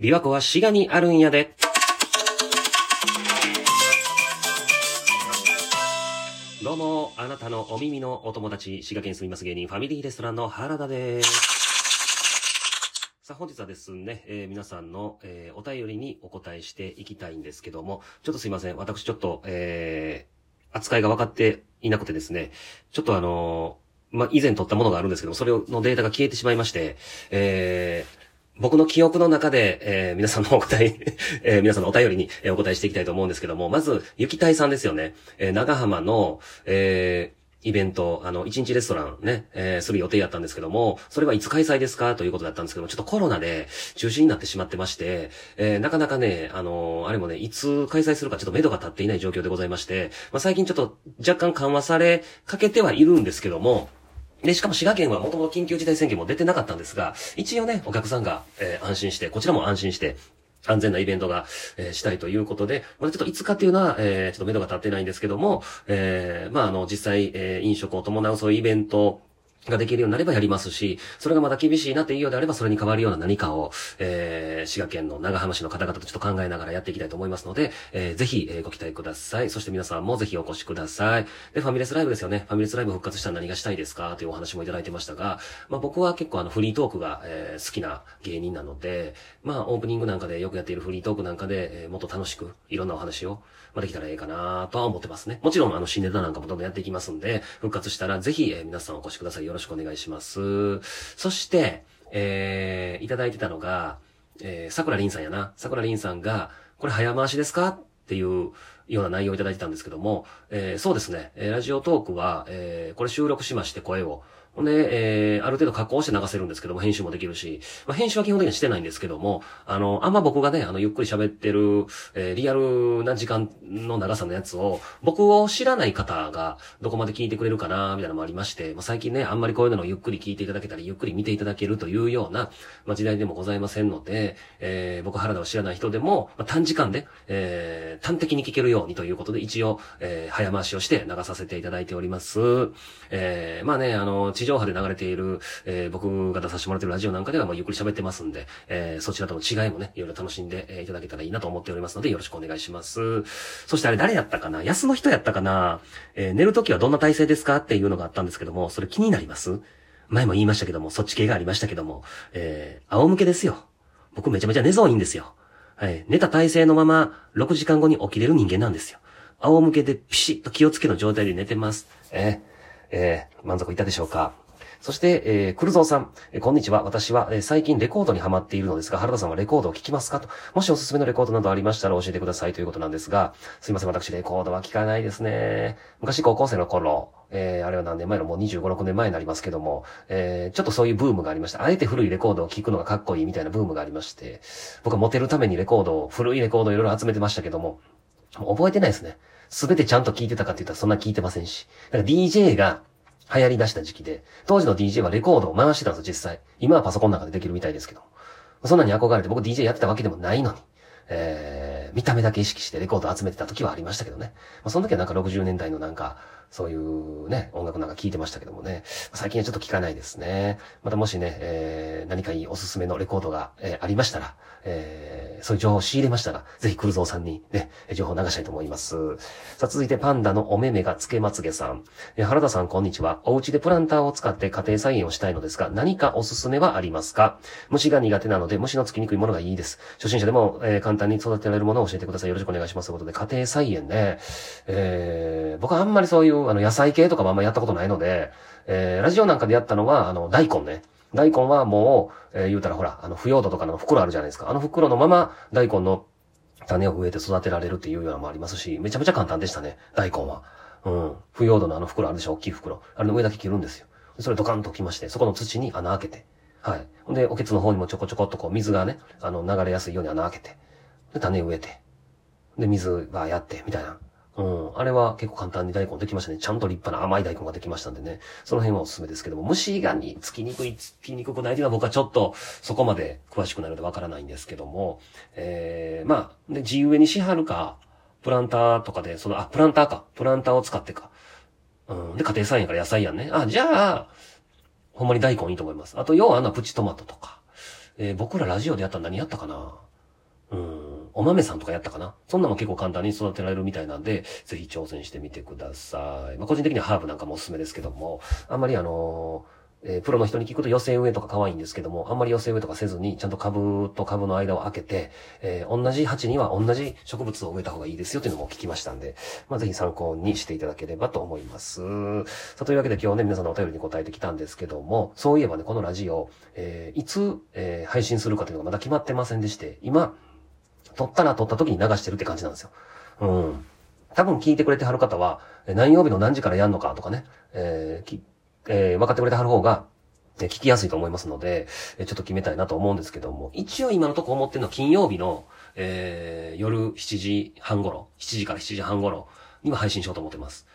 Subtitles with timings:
[0.00, 1.54] 琵琶湖は滋賀にあるんやで。
[6.64, 11.30] どうも、あなたのお耳のお友達、滋賀県住みます芸人、ファミリーレストランの原田です。
[13.22, 18.76] さあ、本日はですね、えー皆さんの、えーお便りにお答えしていきたいんですけども、ちょっとすいません。
[18.76, 20.34] 私ちょっと、えー
[20.76, 22.50] 扱いが分かっていなくてですね、
[22.90, 23.78] ちょっとあの
[24.10, 26.96] まあ、以前撮ったものがあるんですけども、それのデータが消えてしまいまして、
[27.30, 28.23] えー
[28.58, 30.96] 僕の記憶の中で、えー皆さんのお答え、
[31.42, 35.14] えー皆さんのお便りにえお答えしていきたいと思うんですけども、まず、ゆきたいさんですよね。
[35.38, 42.14] えー長浜の、えーイベント、あの、一日レストランね、えーする予定やったんですけども、それはいつ開催ですか？
[42.14, 53.88] ということだったんですけども、ちょっとコロナで中止になってしまってまして、えーなかなかね、あのーあれもね、いつ開催するかちょっと目処が立っていない状況でございまして、まあ、最近ちょっと若干緩和されかけてはいるんですけども、
[54.44, 60.16] で、しかも滋賀県はもともと緊急事態宣言も出てなかったんですが、一応ね、お客さんが、えー安心して、こちらも安心して、
[60.66, 61.46] 安全なイベントが、
[61.78, 69.22] えーしたいということで、まだちょっといつかっていうのは、えーちょっと目処が立ってないんですけども、えーまあ、あの、実際、えー飲食を伴うそういうイベント、
[69.68, 79.50] ができるようになればやりますし、それがまだ厳しいなっていうようであれば、それに変わるような何かを、えー、滋賀県の長浜市の方々とちょっと考えながらやっていきたいと思いますので、えーぜひ、えーご期待ください。
[79.50, 81.26] そして皆さんもぜひお越しください。
[81.52, 82.44] で、ファミレスライブですよね。
[82.48, 84.16] ファミレスライブ復活したら何がしたいですか？
[84.16, 93.42] というお話もいただいてましたが、まあ僕は結構あのフリートークが、えー好きな芸人なので、まあオープニングなんかでよくやっているフリートークなんかで、えーもっと楽しくいろんなお話を、
[93.74, 95.40] まあ、できたらいいかなとは思ってますね。
[95.42, 99.53] もちろんあの新ネタなんかもどんどんやっていきますんで、復活したらぜひ、えー皆さんお越しください。
[99.54, 100.80] よろしくお願いします。
[101.16, 103.98] そして、えーいただいてたのが、
[104.42, 105.52] えー、桜凛さんやな。
[105.56, 107.68] 桜凛さんが、これ早回しですか？
[107.68, 108.50] っていう
[108.88, 114.22] ような内容をいただいてたんですけども、えーそうですね、えーラジオトークは、えーこれ収録しまして声を。
[114.54, 132.50] ほんで、えーある程度加工して流せるんですけども、編集もできるし、まあ、編集は基本的にはしてないんですけども、あの、あんま僕がね、あの、ゆっくり喋ってる、えーリアルな時間の長さのやつを、僕を知らない方が、どこまで聞いてくれるかな、みたいなのもありまして、まあ、最近ね、あんまりこういうのをゆっくり聞いていただけたり、ゆっくり見ていただけるというような、
[132.86, 142.40] まあ、時代でもございませんので、えー僕原田を知らない人でも、まあ、短時間で、えー端的に聞けるようにということで、一応、えー早回しをして流させていただいております。
[143.10, 153.22] えーまあね、あの、地上波で流れている、えー僕が出させてもらっているラジオなんかでは、まあ、ゆっくり喋ってますんで、えーそちらとの違いもね、いろいろ楽しんで、えーいただけたらいいなと思っておりますので、よろしくお願いします。
[153.66, 154.62] そしてあれ誰やったかな？
[154.62, 155.80] 安の人やったかな？
[156.16, 157.56] えー寝るときはどんな体勢ですか？
[157.56, 159.60] っていうのがあったんですけども、それ気になります？
[160.08, 162.02] 前も言いましたけども、そっち系がありましたけども、
[162.32, 163.64] えー仰向けですよ。
[164.14, 165.34] 僕めちゃめちゃ寝相いいんですよ。
[165.76, 166.04] はい。
[166.08, 168.98] 寝た体勢のまま、6時間後に起きれる人間なんですよ。
[169.40, 171.86] 仰向けでピシッと気をつけの状態で寝てます。
[172.12, 172.40] えー
[172.90, 174.32] えー満足いたでしょうか？
[174.84, 176.82] そして、えー、クルゾーさん、えーこんにちは。
[176.82, 180.28] 私は、えー最近レコードにハマっているのですが、原田さんはレコードを聴きますかと。
[180.54, 185.78] もしおすすめのレコードなどありましたら教えてくださいということなんですが、すいません、私レコードは聴かないですね。
[186.02, 188.26] 昔高校生の頃、えーあれは何年前の？
[188.26, 191.64] もう25、6年前になりますけども、えーちょっとそういうブームがありました。
[191.64, 194.42] あえて古いレコードを聴くのがかっこいいみたいなブームがありまして、
[194.82, 197.80] 僕はモテるためにレコードを、古いレコードをいろいろ集めてましたけども、
[198.38, 199.16] も覚えてないですね。
[199.48, 201.68] すべてちゃんと聞いてたかって言ったらそんな聞いてませんし。
[201.90, 202.82] だから DJ が
[203.32, 206.40] 流行り出した時期で、当時の DJ はレコードを回してたんですよ、実際。
[206.58, 208.02] 今はパソコンの中でできるみたいですけど。
[208.64, 210.58] そんなに憧れて僕 DJ やってたわけでもないのに、
[211.08, 214.32] えー、見た目だけ意識してレコード集めてた時はありましたけどね。
[214.62, 216.16] まあ、その時はなんか60年代のなんか、
[216.50, 218.84] そういうね、音楽なんか聞いてましたけどもね。
[219.12, 220.58] 最近はちょっと聞かないですね。
[220.82, 224.34] またもしね、えー、何かいいおすすめのレコードが、えーありましたら、
[224.64, 229.18] えー、そういう情報を仕入れましたら、ぜひクルゾーさんにね、情報を流したいと思います。
[229.58, 231.84] さあ、続いてパンダのおめめがつけまつげさん。
[232.16, 233.20] 原田さん、こんにちは。
[233.24, 237.38] お家でプランターを使って家庭菜園をしたいのですが、何かおすすめはありますか？
[237.68, 239.78] 虫が苦手なので、虫のつきにくいものがいいです。
[239.98, 242.30] 初心者でも、えー簡単に育てられるものを教えてください。
[242.30, 242.86] よろしくお願いします。
[242.86, 244.18] ということで、家庭菜園ね。
[244.66, 248.32] えー、僕はあんまりそういう、あの、野菜系とかもあんまりやったことないので、
[248.66, 250.82] えー、ラジオなんかでやったのは、あの、大根ね。
[251.14, 254.50] 大根はもう、えー言うたらほら、あの、腐葉土とかの袋あるじゃないですか。
[254.50, 256.06] あの袋のまま、大根の
[256.66, 260.42] 種を植えて育てられるっていうようなもありますし、めちゃめちゃ簡単でしたね、大根は。
[260.84, 261.12] うん。
[261.32, 262.32] 腐葉土のあの袋あるでしょ？
[262.32, 262.82] 大きい袋。
[262.96, 263.86] あれの上だけ切るんですよ。
[264.18, 266.26] それドカンと置きまして、そこの土に穴開けて。
[266.60, 266.86] はい。
[267.04, 270.56] ほんで、おけつの方にもちょこちょこっとこう、水がね、あの、流れやすいように穴開けて。
[271.12, 271.80] で、種植えて。
[272.58, 273.98] で、水はやって、みたいな。
[274.36, 274.78] うん。
[274.78, 276.38] あれは結構簡単に大根できましたね。
[276.38, 278.20] ちゃんと立派な甘い大根ができましたんでね。
[278.44, 285.00] その辺はおすすめですけども、虫がにつきにくい、つきにくくないというのは僕はちょっとそこまで詳しくないのでわからないんですけども、
[285.36, 287.76] えー、まあ、で、地植えにしはるか、
[288.22, 290.04] プランターとかで、その、あ、プランターか。
[290.14, 291.10] プランターを使ってか。
[291.88, 292.16] うん。
[292.16, 293.28] で、家庭菜園から野菜やんね。
[293.32, 294.08] あ、じゃあ、
[294.94, 295.98] ほんまに大根いいと思います。
[295.98, 297.40] あと、要はあのプチトマトとか、
[297.98, 299.74] えー、僕らラジオでやったら何やったかな
[300.50, 300.83] うん、
[301.14, 302.14] お豆さんとかやったかな？
[302.28, 306.38] そんなも結構簡単に育てられるみたいなんで、ぜひ挑戦してみてください。
[306.38, 309.54] まあ、個人的にはハーブなんかもおすすめですけども、あんまりあのー
[309.86, 315.10] えー、プロの人に聞くと寄せ植えとか可愛いんですけども、あんまり寄せ植えとかせずに、ちゃんと株と株の間を開けて、
[315.42, 319.14] えー、同じ鉢には同じ植物を植えた方がいいですよというのも聞きましたんで、
[319.50, 321.82] まあ、ぜひ参考にしていただければと思います。
[322.56, 330.14] さあ、というわけで今日ね、皆さんのお便りに答えてきたんですけども、そういえばね、このラジオ、えー、いつ、えー、配信するかというのがまだ決まってませんでして、今、
[330.96, 332.70] 撮ったら撮った時に流してるって感じなんですよ。
[333.20, 333.64] うん。
[334.14, 338.20] 多分聞いてくれてはる方は、何曜日の何時からやんのかとかね、えー、
[338.68, 339.84] えー、分かってくれてはる方が、
[340.38, 341.68] 聞きやすいと思いますので、
[341.98, 345.44] ちょっと決めたいなと思うんですけども、一応今のとこ思ってるのは金曜日の、
[345.76, 349.28] えー、夜7時半頃、7時から7時半頃
[349.62, 350.66] には配信しようと思ってます。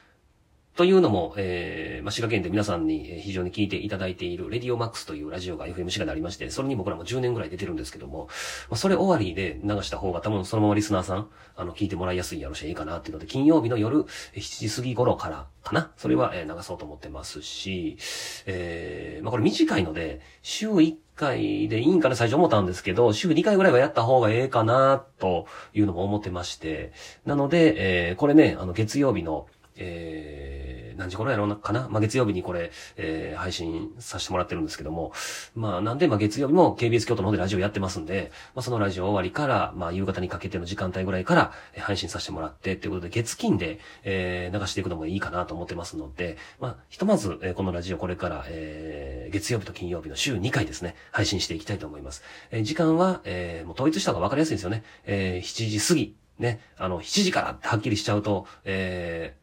[0.79, 8.29] というのも、えー、まあ、滋賀県で皆さんに非常に聞いていただいている、レディオマックスというラジオが FM 滋賀でありまして、それに僕らも10年ぐらい出てるんですけども、
[8.69, 11.27] まあ、それ終わりで流した方が多分そのままリスナーさん、
[11.57, 15.91] あの、聞いてもらいやすいやろしいいかなっていうので、金曜日の夜7時過ぎ頃からかな？
[15.97, 17.97] それは、え、流そうと思ってますし、
[18.45, 22.15] えー、まあ、これ短いので、週1回でいいんかな？
[22.15, 26.93] 最初思ったんですけど、週2回ぐらいはやった方がええかな、というのも思ってまして、
[27.25, 29.47] なので、えー、これね、あの、月曜日の、
[29.81, 30.28] えー、
[31.00, 35.13] 何時頃やろうな、かなまあ、月曜日にこれ、えー、配信させてもらってるんですけども、
[35.56, 52.24] まあ、なんで、まあ、月曜日も KBS 京都の方でラジオやってますんで、まあ、そのラジオ終わりから、まあ、夕方にかけての時間帯ぐらいから、配信させてもらって、ということで、月金で、えー、流していくのもいいかなと思ってますので、まあ、ひとまず、えー、このラジオこれから、えー、月曜日と金曜日の週2回ですね、配信していきたいと思います。
[52.51, 54.84] えー、時間は、えー、もう統一した方が分かりやすいんですよね。
[55.06, 59.36] えー、7時過ぎ、ね、あの、7時からってはっきりしちゃうと、え、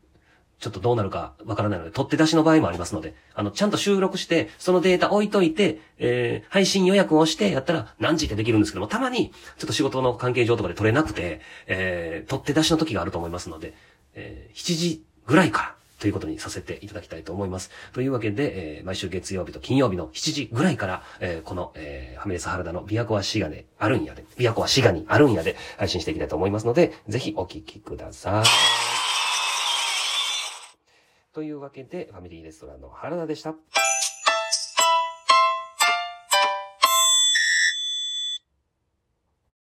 [0.58, 13.74] ちょっとどうなるかわからないので、取って出しの場合もありますので、あの、ちゃんと収録して、そのデータ置いといて、えー、配信予約をしてやったら何時ってできるんですけども、たまに、ちょっと仕事の関係上とかで取れなくて、えー、取って出しの時があると思いますので、
[14.14, 17.70] えー、7時ぐらいから、ということにさせていただきたいと思います。
[17.92, 28.95] というわけで、えー、毎週月曜日と金曜日の7時ぐらいから、えー、この、えー、ファミレス原田の琵琶湖は滋賀であるんやで、琵琶湖は滋賀にあるんやで配信していきたいと思いますので、ぜひお聞きください。
[31.36, 33.54] というわけで、ファミリーレストランの原田でした。